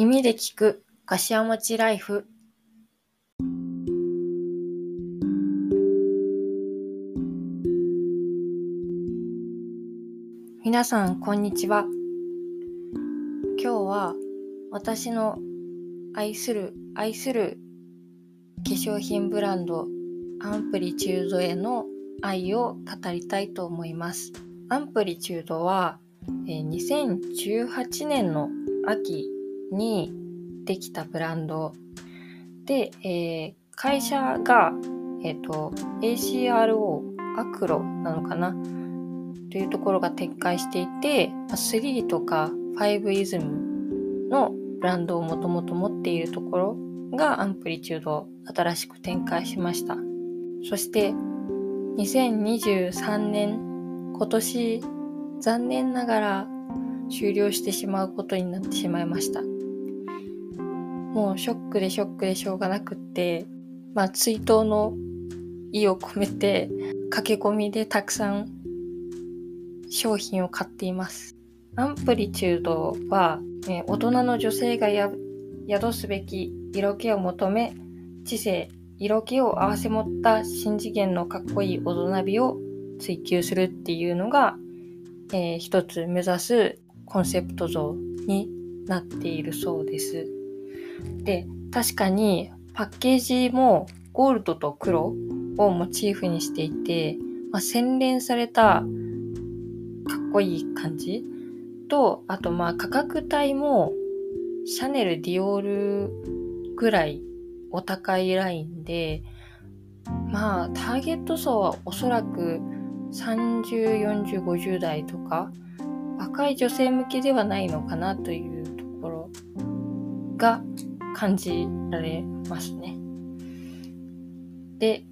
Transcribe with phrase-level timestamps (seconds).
[0.00, 2.24] 耳で聞く柏餅ライフ。
[10.64, 11.84] 皆さんこんにちは。
[13.62, 14.14] 今日は
[14.70, 15.36] 私の
[16.14, 17.58] 愛する愛する
[18.66, 19.86] 化粧品ブランド
[20.40, 21.84] アンプリチュードへの
[22.22, 24.32] 愛を語りたいと思います。
[24.70, 25.98] アンプリチュードは
[26.46, 28.48] 2018年の
[28.86, 29.28] 秋
[29.70, 30.12] に
[30.64, 31.72] できたブランド。
[32.64, 34.72] で、えー、会社が、
[35.24, 37.02] えーと、ACRO
[37.36, 38.54] アクロなのかな？
[39.50, 46.76] というところが展開していて3とか5イズムのブランドをもともと持っているところ
[47.12, 49.96] がアンプリチュードを新しく展開しました。
[50.68, 51.10] そして
[51.98, 54.80] 2023年今年
[55.40, 56.46] 残念ながら
[57.10, 59.42] 終了してしまうことになってしまいました。
[61.12, 63.46] もうショックでショックでしょうがなくって、
[63.94, 64.94] まあ追悼の
[65.72, 66.68] 意を込めて
[67.10, 68.46] 駆け込みでたくさん
[69.90, 71.36] 商品を買っています。
[71.76, 74.88] アンプリチュードは、え大人の女性が
[75.68, 77.74] 宿すべき色気を求め、
[78.24, 82.56] 知性、色気を併せ持った新次元のかっこいい大人びを
[83.00, 84.56] 追求するっていうのが、
[85.32, 88.48] えー、一つ目指すコンセプト像に
[88.86, 90.39] なっているそうです。
[91.24, 95.14] で、確かにパッケージもゴールドと黒
[95.58, 97.16] をモチーフにしていて、
[97.52, 98.84] まあ、洗練されたか
[100.28, 101.24] っこいい感じ？
[101.88, 103.92] と、あとまあ価格帯も
[104.64, 107.22] シャネル、ディオールぐらい
[107.70, 109.22] お高いラインで、
[110.30, 112.60] まあターゲット層はおそらく
[113.12, 115.50] 30、40、50代とか
[116.18, 119.30] 若い女性向けではないのかなというところ
[120.36, 120.62] が
[121.20, 122.96] 感じられますね。
[124.78, 125.04] で、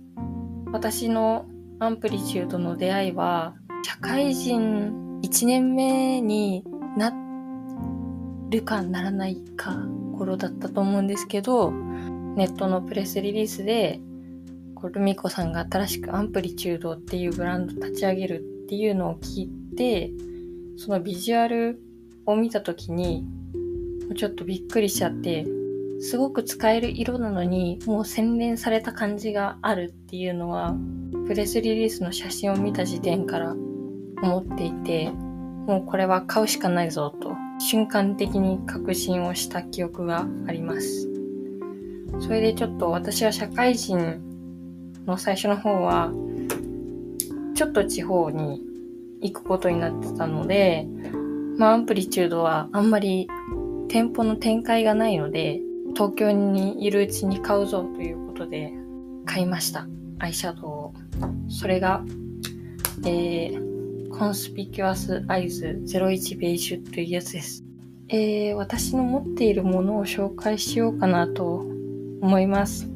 [0.72, 1.44] 私の
[1.80, 6.64] アンプリチュードの出会いは、社会人1年目に
[6.96, 7.12] な
[8.48, 9.76] るかならないか
[10.16, 14.00] 頃だったと思うんですけど、ネットのプレスリリースで、
[14.90, 20.10] ルミコさんが新しくアンプリチュードっていうブランド立ち上げるっていうのを聞いて、
[20.78, 21.82] そのビジュアル
[22.24, 23.26] を見た時に、
[24.16, 25.44] ちょっとびっくりしちゃって、
[26.00, 30.76] すごく使える色なのに、もう洗練された感じがあるっていうのは、
[31.26, 33.52] プレスリリースの写真を見た時点から
[34.22, 41.08] 思っていて、もうこれは買うしかないぞと、瞬間的に確信をした記憶があります。
[42.20, 44.20] それでちょっと私は社会人
[45.04, 46.12] の最初の方は、
[47.54, 48.62] ちょっと地方に
[49.20, 50.86] 行くことになってたので、
[51.58, 53.28] まあ、アンプリチュードはあんまり
[53.88, 55.60] 店舗の展開がないので、
[55.94, 58.72] 東京にいるうちに買うぞということで
[59.26, 59.86] 買いました。
[60.18, 60.94] アイシャドウを。
[61.48, 62.04] それが、
[63.04, 67.64] えー、コンスピキュアスアイズ01ベージュというやつです。
[68.08, 71.66] えー、私の持っているものを紹介しようかなと
[72.20, 72.88] 思います。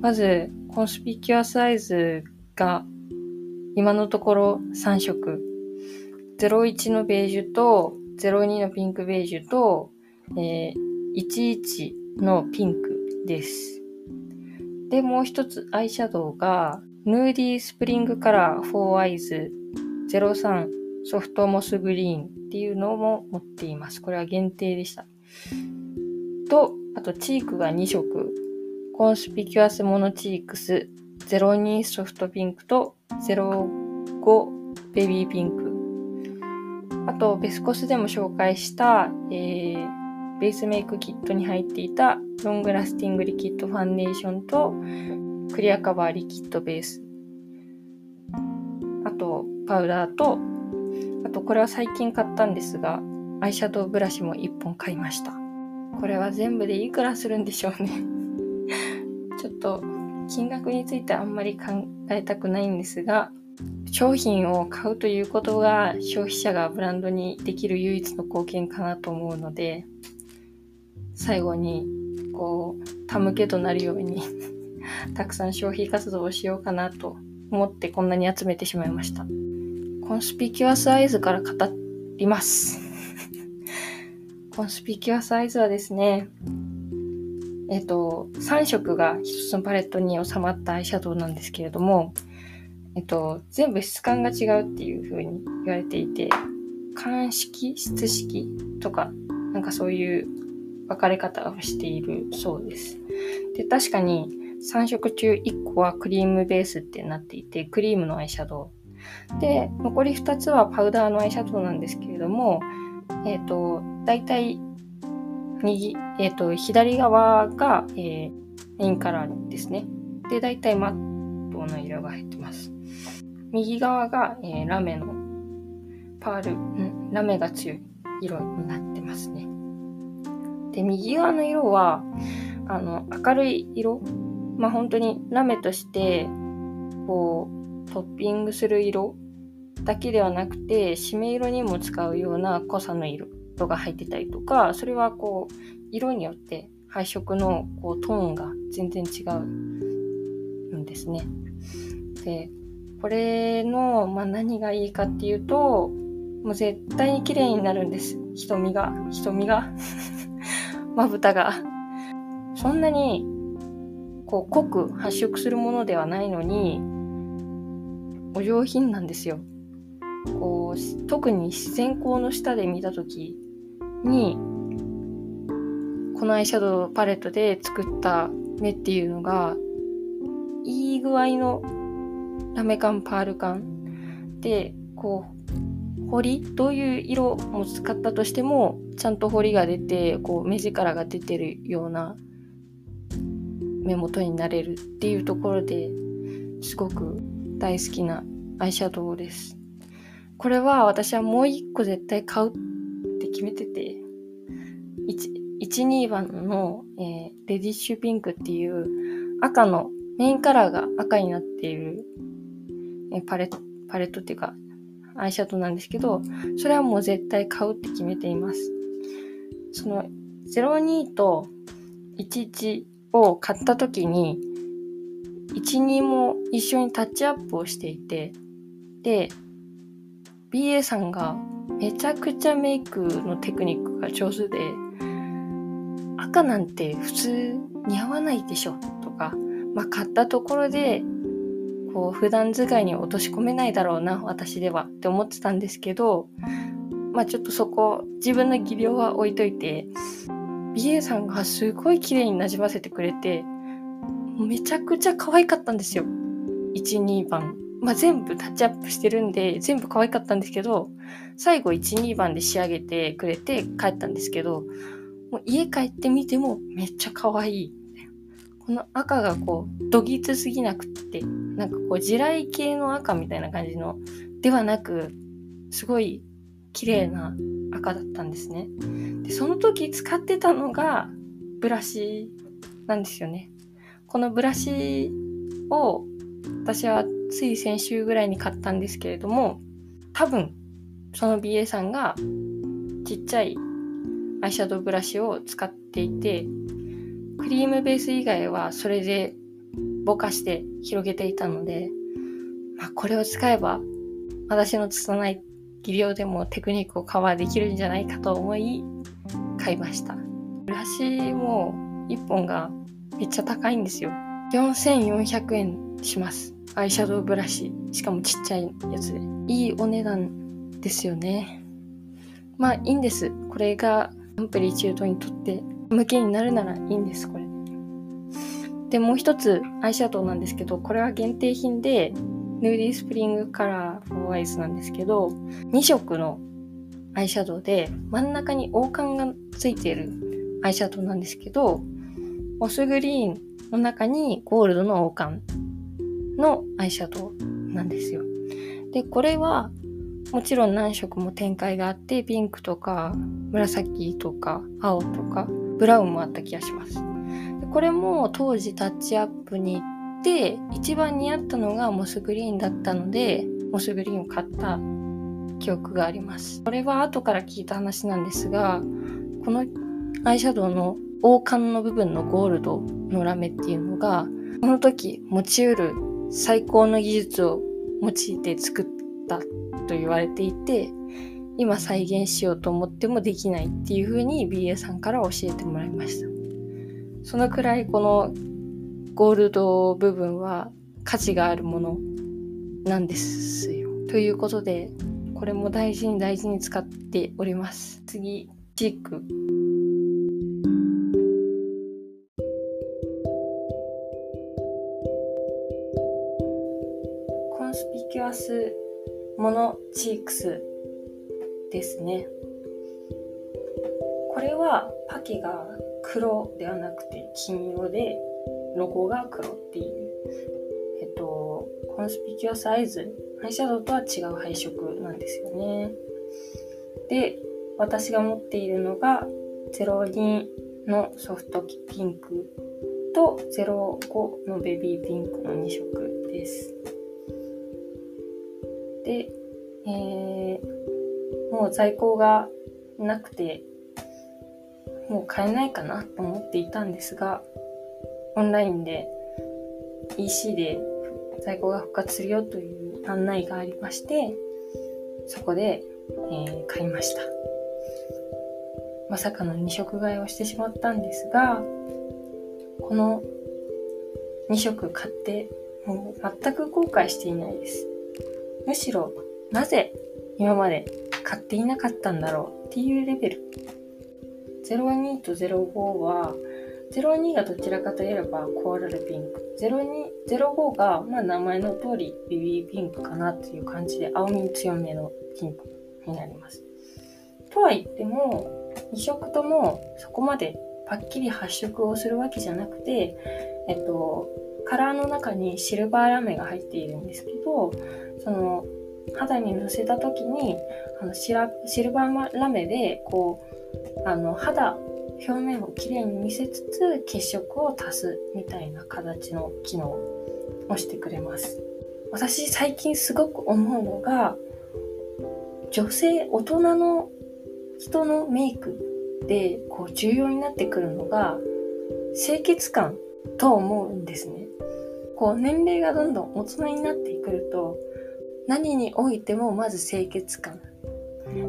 [0.00, 2.24] まず、コンスピキュアスアイズ
[2.56, 2.84] が
[3.76, 5.40] 今のところ3色。
[6.38, 9.90] 01のベージュと、02のピンクベージュと、
[10.36, 10.74] えー、
[11.16, 13.80] 11のピンクです。
[14.90, 19.52] で、もう一つアイシャドウが、ヌーディースプリングカラー4アイズ
[20.10, 20.68] 03
[21.04, 24.00] ソフトモスグリーンっていうのも持っています。
[24.00, 25.06] これは限定でした。
[26.48, 28.32] と、あとチークが2色。
[28.96, 30.88] コンスピキュアスモノチークス
[31.18, 32.94] 02ソフトピンクと
[33.26, 35.74] 05ベビーピンク。
[37.06, 40.03] あと、ベスコスでも紹介した、えー、
[40.44, 44.74] ベースメイクキットに入っていたロングラスティングリキッドファンデーションと
[45.54, 47.02] クリアカバーリキッドベース。
[49.06, 50.38] あと、パウダーと、
[51.24, 53.00] あとこれは最近買ったんですが、
[53.40, 55.32] アイシャドウブラシも1本買いました。
[55.98, 57.88] これは全部でいくらするんでしょうね
[59.40, 59.82] ちょっと
[60.28, 63.32] 金額についてあんまり考えたくないんですが、
[63.90, 69.86] 商品を買うということが消費者がブランドにできる唯一の貢献かなと思うので、
[71.14, 71.86] 最後に、
[72.32, 74.22] こう、手向けとなるように
[75.14, 77.16] たくさん消費活動をしようかなと
[77.50, 79.26] 思ってこんなに集めてしまいました。
[80.06, 81.48] コンスピキュアスアイズから語
[82.16, 82.78] ります。
[84.54, 86.28] コンスピキュアスアイズはですね、
[87.70, 92.12] えっ、と、3色が1つのパレットに収まったアイシャドウなんですけれども、
[92.94, 96.28] えっと、全部質感が違うっていう風に言われていて、
[96.94, 98.46] 寒色質色
[98.80, 99.10] とか、
[99.52, 100.43] なんかそういう
[100.88, 102.98] 分かれ方をしているそうです。
[103.56, 104.28] で、確かに
[104.72, 108.70] 3色中1個はクリームベースってなっていて、クリームのアイシャド
[109.36, 109.40] ウ。
[109.40, 112.60] で、残り2つはパウダーのアイシャドウなんですけれども、
[113.26, 114.58] えっ、ー、と、大体、
[115.62, 118.32] 右、えっ、ー、と、左側が、えー、
[118.78, 119.86] メインカラーですね。
[120.30, 120.90] で、大体マッ
[121.52, 122.72] トの色が入ってます。
[123.52, 125.06] 右側が、えー、ラメの
[126.20, 127.82] パール、ん、ラメが強い
[128.22, 129.53] 色になってますね。
[130.74, 132.02] で、右側の色は、
[132.66, 134.00] あの、明るい色
[134.56, 136.26] まあ本当にラメとして、
[137.06, 137.48] こ
[137.86, 139.14] う、トッピングする色
[139.82, 143.26] だけではなくて、締め色にも使うような濃さの色
[143.58, 145.54] が入ってたりとか、それはこう、
[145.90, 151.26] 色によって配色のこうトーンが全然違うんですね。
[152.24, 152.50] で、
[153.00, 158.18] これの、まあ、何がいいかっていうと、もう絶対に綺麗になるんです。
[158.34, 158.92] 瞳が。
[159.10, 159.70] 瞳が
[160.96, 161.52] まぶたが。
[162.54, 163.24] そんなに、
[164.26, 166.80] こう、濃く発色するものではないのに、
[168.36, 169.40] お上品なんですよ。
[170.38, 173.36] こう、特に自然光の下で見た時
[174.04, 174.36] に、
[176.18, 178.30] このアイシャドウパレットで作った
[178.60, 179.56] 目っていうのが、
[180.64, 181.60] いい具合の
[182.54, 185.33] ラメ感、パール感で、こう、
[186.10, 192.16] 彫りどういう色を使ったとしてもちゃんと彫りが出てこう目力が出てるような
[193.84, 195.90] 目元になれるっていうところで
[196.62, 197.18] すごく
[197.58, 198.24] 大好きな
[198.58, 199.56] アイシャドウです。
[200.38, 202.52] これは私はもう一個絶対買うっ
[203.20, 203.96] て決めてて
[205.62, 207.04] 12番の、えー、
[207.46, 208.86] レディッシュピンクっていう
[209.40, 212.04] 赤のメインカラーが赤になっている、
[213.12, 213.58] えー、パレット
[213.88, 214.54] パレットっていうか
[215.16, 216.22] アイシャドウなんですけど、
[216.58, 218.72] それはもう絶対買うって決めています。
[219.72, 220.08] その
[220.46, 221.48] 02と
[222.18, 224.40] 11を買った時に、
[225.54, 228.32] 12も一緒にタッチアップをしていて、
[229.02, 229.28] で、
[230.52, 231.36] BA さんが
[231.80, 234.58] めちゃくちゃメイクのテクニックが上手で、
[236.16, 239.32] 赤なんて普通似合わないでしょとか、
[239.74, 241.02] まあ、買ったところで
[241.94, 246.28] こう普段使いに落とし込めないだろうな私ではって思ってたんですけど
[247.12, 249.86] まあちょっとそこ自分の技量は置いといて
[250.74, 253.44] BA さんがすごい綺麗になじませてくれて
[254.38, 256.04] めちゃくちゃ可愛かったんですよ。
[256.74, 257.56] 12番。
[257.80, 260.88] まあ、全部タッチアップしてるんで全部可愛かったんですけど
[261.36, 264.64] 最後12番で仕上げてくれて帰ったんですけど
[265.30, 267.83] もう家帰ってみてもめっちゃ可愛い。
[268.66, 273.98] この赤がこうどぎつすぎなくってなんかこう地雷系の赤みたいな感じの
[274.40, 275.12] ではなく
[275.70, 276.22] すごい
[276.72, 277.34] 綺麗な
[277.72, 278.68] 赤だったんですね。
[279.22, 281.08] でその時使ってたのが
[281.60, 282.30] ブラシ
[282.86, 283.50] なんですよね。
[284.06, 285.10] このブラシ
[285.70, 286.04] を
[286.62, 289.60] 私はつい先週ぐらいに買ったんですけれども
[290.12, 290.54] 多分
[291.14, 292.14] その BA さんが
[293.06, 293.56] ちっちゃい
[294.42, 296.46] アイシャドウブラシを使っていて
[297.38, 299.34] クリームベース以外はそれで
[300.04, 301.90] ぼかして広げていたので、
[302.78, 303.80] まあ、これを使えば
[304.48, 305.42] 私の拙い
[305.82, 308.82] 技量でもテクニックをカバーできるんじゃないかと思い
[309.58, 310.14] 買いました。
[310.14, 311.74] ブラシも
[312.08, 312.70] 1本が
[313.16, 314.10] めっちゃ高いんですよ。
[314.52, 316.54] 4400円します。
[316.74, 317.72] アイシャドウブラシ。
[317.92, 319.20] しかもちっちゃいやつで。
[319.46, 321.64] いいお値段ですよね。
[322.58, 323.30] まあいいんです。
[323.48, 325.62] これがアンプリチュードにとって
[325.94, 327.44] 向けになるならいいんです、これ。
[328.90, 332.12] で、もう一つアイシャドウなんですけど、これは限定品で、
[332.60, 335.28] ヌーディースプリングカラーフォーアイズなんですけど、
[335.72, 336.38] 2色の
[337.14, 341.82] アイシャドウで、真ん中に王冠がついているアイシャドウなんですけど、
[342.58, 345.42] モスグリーンの中にゴールドの王冠
[346.38, 348.22] のアイシャドウなんですよ。
[348.92, 349.70] で、これは
[350.32, 353.12] もちろん何色も展開があって、ピンクとか
[353.50, 357.02] 紫とか青とかブラウンもあった気がします。
[357.72, 359.82] これも当時タッチアップに行
[360.20, 364.78] って一番似合ったのがモスグリーンだったのでモスグリーンを買った
[365.58, 366.62] 記憶があります。
[366.62, 368.80] これは後から聞いた話なんですが
[369.44, 369.64] この
[370.24, 374.26] アイシャドウの王冠の部分のゴールドのラメっていうのが
[374.60, 375.92] この時持ちうる
[376.30, 377.60] 最高の技術を
[378.02, 378.86] 用いて作っ
[379.28, 379.46] たと
[379.88, 380.90] 言われていて
[381.56, 386.28] 今再現しようと思ってもできないっていうふうに BA さんから教えてもらいました。
[387.22, 388.34] そのくらいこの
[389.14, 390.70] ゴールド部分は
[391.04, 391.98] 価値があるもの
[392.84, 393.88] なんですよ。
[394.08, 394.90] ということで
[395.34, 398.02] これも大事に大事に使っております。
[398.06, 399.22] 次チーク。
[407.56, 408.74] コンスピキュアス
[409.38, 410.73] モノチークス。
[411.74, 412.28] ですね。
[414.32, 415.66] これはパケが
[416.04, 418.16] 黒ではなくて金色で
[418.76, 420.12] ロゴが黒っていう
[421.02, 423.12] えっとコンスピキュアスアイズ
[423.42, 425.90] アイシャドウとは違う配色なんですよね
[427.08, 427.38] で
[427.78, 429.26] 私が持っているのが
[429.72, 430.46] 02
[430.86, 432.46] のソフトピンク
[433.14, 436.74] と05のベビーピンクの2色です
[439.04, 439.28] で、
[441.64, 442.46] もう在庫が
[442.98, 443.62] なくて
[445.08, 447.42] もう買えないかなと思っていたんですが、
[448.36, 449.08] オンラインで
[450.18, 450.78] EC で
[451.42, 454.34] 在庫が復活するよという案内がありまして、
[455.26, 455.82] そこで、
[456.30, 457.22] えー、買いました。
[459.08, 461.62] まさかの2色買いをしてしまったんですが、
[462.82, 463.22] この
[464.50, 465.48] 2色買って
[465.86, 467.86] もう全く後悔していないです。
[468.66, 469.14] むしろ、
[469.50, 469.94] なぜ
[470.36, 473.50] 今まで買っていなかったんだろうっていうレベル
[474.64, 476.34] 02と05は、
[476.92, 479.56] 02がどちらかといえばコーラルピンク。
[479.60, 485.64] 02 05が、まあ名前の通りベビーピンクかなっていう感じで青み強めのピンク
[486.06, 486.62] になります。
[487.50, 493.16] とは言っても、2色ともそこまでパッキリ発色をするわけじゃなくて、
[493.68, 494.28] えっと、
[494.64, 497.70] カラーの中にシルバーラメが入っているんですけど、
[498.18, 498.64] その
[499.12, 500.56] 肌にのせた時に
[501.00, 503.44] あのシルバーラメでこ
[504.04, 504.76] うあの肌
[505.26, 509.90] 表面をきれいに見せつつ血色を足すみたいな形の機能
[510.68, 511.62] をしてくれます。
[512.10, 514.36] 私最近すごく思うのが
[515.70, 517.10] 女性大人の
[517.78, 518.78] 人のメイク
[519.26, 521.38] でこう重要になってくるのが
[522.14, 522.96] 清潔感
[523.38, 524.46] と思うんですね。
[525.16, 527.76] こう年齢がどんどん大人になってくると
[528.46, 530.60] 何においてもまず清潔感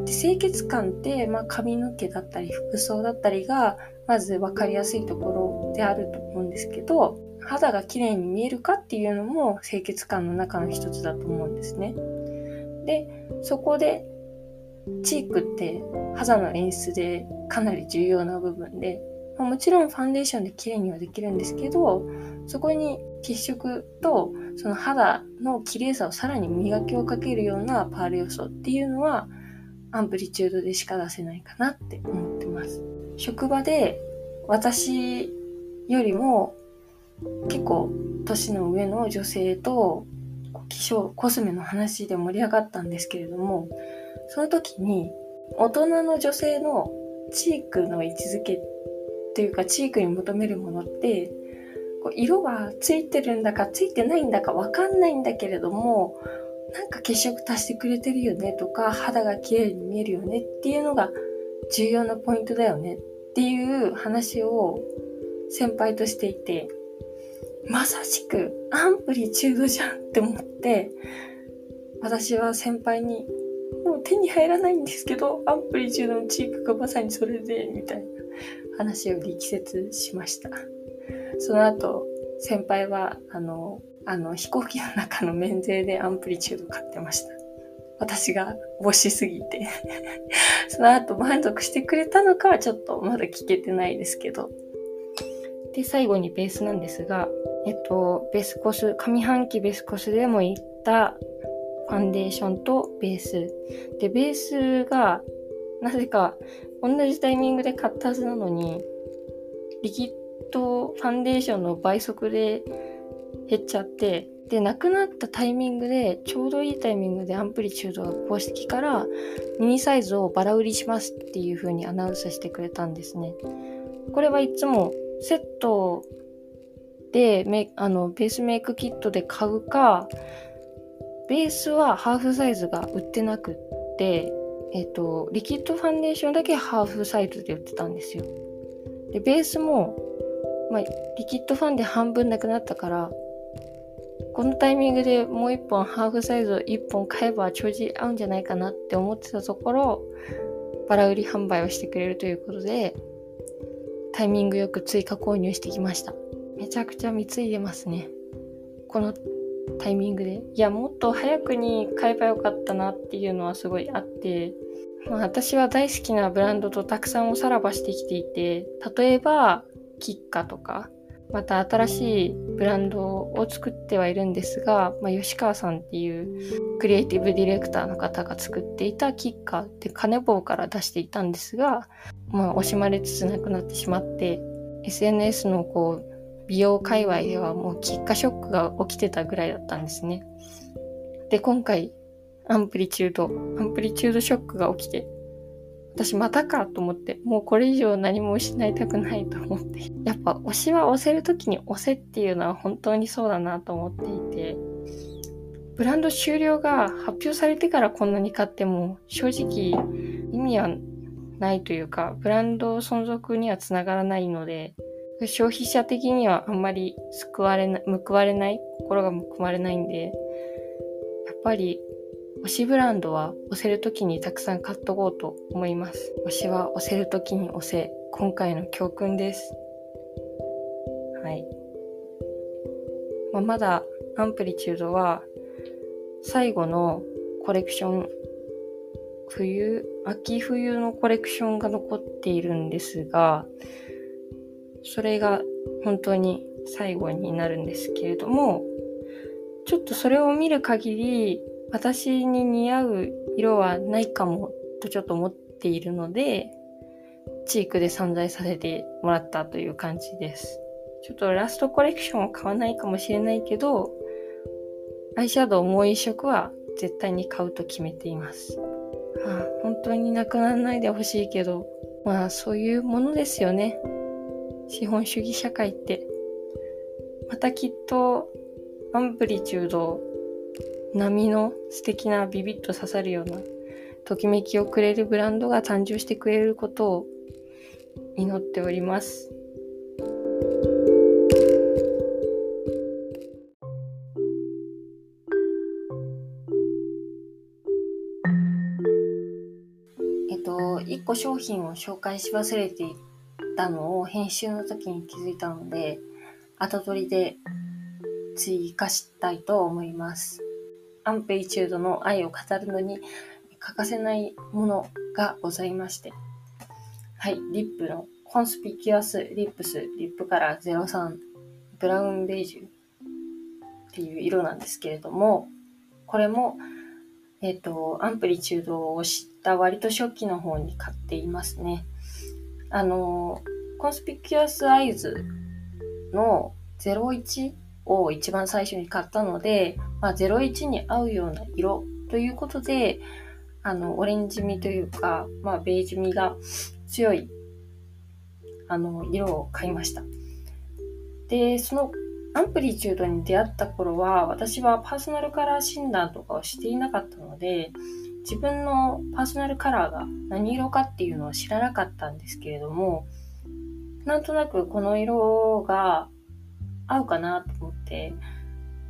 [0.04, 3.76] で清潔感って、まあ、髪の毛だったり服装だったりが
[4.06, 11.94] まず分かりやすいところであると思うんですけど肌が綺麗に見えるかっていうのも清潔感の中の一つだと思うんですね。
[12.86, 13.08] で
[13.42, 14.04] そこで
[15.02, 15.82] チークって
[16.14, 19.00] 肌の演出でかなり重要な部分で、
[19.38, 22.08] まあ、もちろんファンデーションで綺麗にはできるんですけど
[22.46, 29.28] そこに血色とその肌の綺麗さをさらに磨きをかけるようなパール要素っていうのは
[29.92, 32.82] アンプリチュードでしか出せないかなって思ってます。
[33.16, 34.00] 職場で
[34.48, 35.32] 私
[35.88, 36.54] よりも
[37.48, 37.90] 結構
[38.24, 40.06] 年の上の女性と
[40.52, 43.68] 化粧、コスメの話で盛り上がったんですけれども、
[44.28, 45.10] その時に
[45.56, 46.90] 大人の女性の
[47.32, 48.58] チークの位置づけっ
[49.34, 51.30] ていうかチークに求めるものって
[52.06, 56.16] こう色がついてるんだかついてないんだかわかんないんだけれども
[56.72, 61.10] なんか血色足してくれてるよねとか、肌が綺麗に見えるよねっていうのが
[61.74, 62.98] 重要なポイントだよねっ
[63.34, 64.78] ていう話を
[65.48, 66.68] 先輩としていて、
[67.70, 70.90] まさしくアンプリチュードじゃんって思って、
[72.02, 73.26] 私は先輩に、
[73.84, 78.04] もう手に入らないんですけど、アンプリチュードのチークがまさにそれで、みたいな
[78.76, 80.50] 話を力説しました。
[81.38, 82.06] その後、
[82.38, 87.36] 先輩は、あの、あの、飛行機の中の免税でアンプリチュード買ってました。
[87.98, 89.66] 私が母子すぎて
[90.68, 94.50] その後満足してくれたのかはちょっとまだ聞けてないですけど。
[95.72, 97.28] で、最後にベースなんですが、
[97.66, 101.16] えっと、ベースコス、上半期ベースコスでも言った
[101.88, 103.52] ファンデーションとベース。
[103.98, 105.22] で、ベースが、
[105.82, 106.36] なぜか
[106.82, 108.82] 同じタイミングで買ったはずなのに、
[109.82, 112.62] リキッドファンデーションの倍速で
[113.48, 119.06] 減っちゃってでなくなったタイミングでちょうどいいタイミングでアンプリチュードが公式から
[119.58, 123.34] ミニサイズをバラ売りしますっていう風にアナウンスしてくれたんですね。
[124.12, 126.04] これはいつもセット
[127.12, 130.08] でメあのベースメイクキットで買うか
[131.28, 134.32] ベースはハーフサイズが売ってなくって
[134.72, 138.24] えっ、とリキッドファンデーションだけハーフサイズで売ってたんですよ。
[139.12, 139.96] でベースも
[140.70, 140.82] まあ、
[141.18, 143.10] リキッドファンで半分なくなったから
[144.34, 150.02] このタイミングでもう一本ハーフサイズを一本買えば調子合うんじゃないかなって思ってたところ
[150.88, 152.94] バラ売り販売をしてくれるということで
[154.12, 156.14] タイミングよく追加購入してきました。
[156.56, 158.08] めちゃくちゃ貢いでますね。
[158.88, 159.12] この
[159.78, 160.42] タイミングで。
[160.54, 164.54] いやもっと早くに買えばよかったなっていうのはすごいあって
[165.10, 169.64] まあ、私は大好きなブランドとたくさんおさらばしてきていて例えば
[169.98, 170.90] キッカとか
[171.32, 181.88] また新しいブランドを作ってはいるんですが、まあ、吉川さんっていうクリエイティブディレクターの方が作っていたキッカーって金棒から出していたんですが、
[182.28, 184.40] まあ、惜しまれつつなくなってしまって
[184.84, 190.24] SNS のこう美容界隈ではもうキッカショックが起きてたぐらいだったんですね。
[191.28, 191.92] で今回
[192.48, 193.24] アンプリチュード
[193.58, 195.08] アンプリチュードショックが起きて
[195.96, 199.90] 私またかと思って、もうこれ以上何も失いたくないと思って。
[200.04, 204.58] やっぱ推しは押せる時に押せっていうのは本当にそうだなと思っていて、
[205.76, 209.70] ブランド終了が発表されてからこんなに買っても正直
[210.32, 210.68] 意味は
[211.38, 214.74] ないというか、ブランド存続にはつながらないので、
[215.24, 220.12] 消費者的にはあんまり救われな報われない、心が報われないんで、やっ
[221.42, 221.80] ぱり
[222.46, 226.14] 推しブランドは押せる時にたくさん買っとこうと思います。
[226.28, 227.90] 推しは押せる時に押せ。
[228.12, 229.52] 今回の教訓です。
[231.24, 231.44] はい。
[233.32, 233.82] まあ、まだ
[234.16, 235.24] アンプリチュードは
[236.22, 237.02] 最後の
[237.44, 238.08] コレクション、
[239.28, 243.44] 冬、秋冬のコレクションが残っているんですが、
[244.84, 245.42] それが
[245.82, 248.62] 本当に最後になるんですけれども、
[249.66, 251.40] ちょっとそれを見る限り、
[251.72, 256.50] 私に似合う色はないかもとちょっと思っているので、
[257.46, 260.60] チークで散財させてもらったという感じです。
[261.02, 263.92] ちょっとラストコレクションは買わないかもしれないけど、
[265.16, 268.58] アイシャドウもう一色は絶対に買うと決めています。
[268.58, 268.66] は
[269.24, 271.66] あ、本当になくならないでほしいけど、
[272.04, 273.80] まあそういうものですよね。
[274.68, 276.06] 資本主義社会って。
[277.28, 278.28] またきっと
[278.92, 280.00] アンプリチュード
[280.94, 283.38] 波の素敵なビビッと刺さるような
[284.06, 287.06] ときめきをくれるブランドが誕生してくれることを
[288.16, 289.30] 祈っております。
[300.30, 302.94] えっと、1個商品を紹介し忘れてい
[303.56, 305.98] たのを編集の時に気づいたので、
[306.58, 307.36] 後取りで
[308.36, 310.45] 追加したいと思います。
[311.06, 312.98] Amplitude の愛を語るのに
[313.60, 316.12] 欠かせないものがございまして。
[317.18, 321.16] はい、リップの Conspicuous Lips リップカラー03
[321.78, 322.70] ブラウンベージュっ
[323.92, 325.46] ていう色なんですけれども、
[326.06, 326.56] これも、
[327.40, 331.86] えっ、ー、と、アンプリチュードを知った割と初期の方に買っていますね。
[332.68, 333.42] あの、
[333.78, 335.24] コンスピキュアスアイズ
[336.12, 337.52] の01
[337.86, 343.00] を一番最初に買ったので、まあ、01に合うような色ということで、
[343.62, 346.36] あの、オレンジ味というか、まあ、ベージュ味が
[346.86, 347.28] 強い、
[348.68, 350.02] あの、色を買いました。
[351.28, 351.90] で、その
[352.34, 357.70] アンプリチュードに出会った頃は、私はパーソナルカラー診断とかをしていなかったので、
[358.22, 363.06] 自分のパーソナルカラーが何色かっていうのを知らなかったんですけれども、
[364.04, 366.08] なんとなくこの色が
[366.86, 368.14] 合うかなと思って、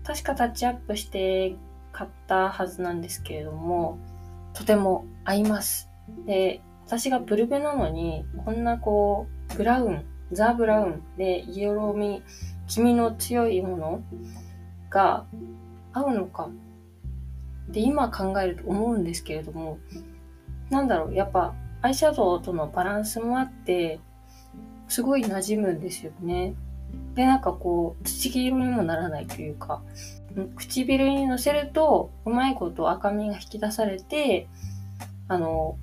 [0.05, 1.57] 確かタッチアップして
[1.93, 3.99] 買ったはずなんですけれども、
[4.55, 5.89] とても合います。
[6.27, 12.23] で、私がブルベなのに、こんなこう、ブラウン、ザ・ブラウンで色味、
[12.69, 14.03] 黄身の強いもの
[14.91, 15.27] が
[15.93, 16.49] 合うのか
[17.69, 19.79] で今考えると思うんですけれども、
[20.71, 24.01] なんだろう、やっぱアイシャドウとのバランスもあって、
[24.89, 26.55] すごい馴染むんですよね。
[27.15, 29.83] で、なんかこう、土黄色にもならないというか、
[30.57, 34.49] 唇にのせると、うまいこと赤みが引き出されて、
[35.29, 35.79] あの、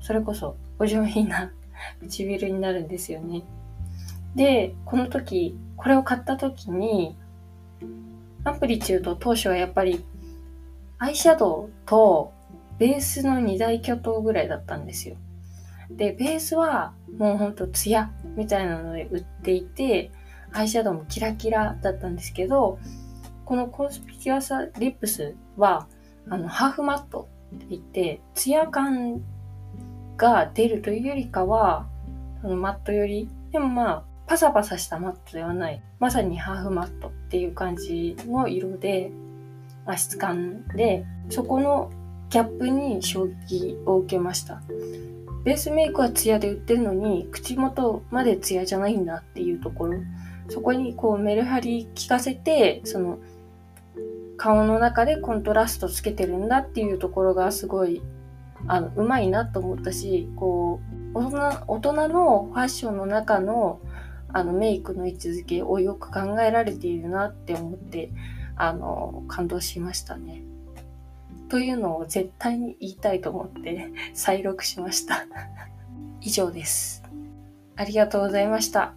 [0.00, 1.52] それこそお上品な
[2.00, 3.42] 唇になるんですよね。
[4.34, 7.16] で、この時、これを買った時に、
[8.44, 10.04] アンプリチュード当初はやっぱり、
[10.98, 12.32] アイシャドウと
[12.78, 15.16] ベースの二大巨頭ぐらいだったんですよ。
[15.90, 20.10] で、ベースはもうほんとツヤみたいなので売っていて、
[20.52, 22.78] アイシャドウもキラキラだったんですけど、
[23.44, 25.86] このコンスピキュアサリップスは、
[26.28, 29.22] あの、ハーフマットって言って、ツヤ感
[30.16, 31.86] が出るというよりかは、
[32.40, 39.10] そのマットより、でもまあ、パサパサしたマットではない、まさにハーフマットっていう感じの色で、
[39.84, 41.90] まあ、質感で、そこの
[42.30, 44.62] ギャップに衝撃を受けました。
[45.44, 49.98] ベースメイクはツヤで売ってるのに、口元までツヤじゃないんだっていうところ。
[50.52, 53.18] そこにこうメルハリ効かせて、その
[54.36, 58.02] 顔の中でコントラストつけてるんだっていうところがすごい、
[58.66, 60.80] あの、うまいなと思ったし、こ
[61.14, 63.80] う、大人大人のファッションの中の、
[64.34, 68.10] あのメイクの位置づけをよく考えられているなって思って
[68.56, 70.42] あの感動しましたね。
[71.48, 75.26] というのを絶対に言いたいと思って 再録しました。
[76.20, 77.02] 以上です。
[77.76, 78.94] ありがとうございました。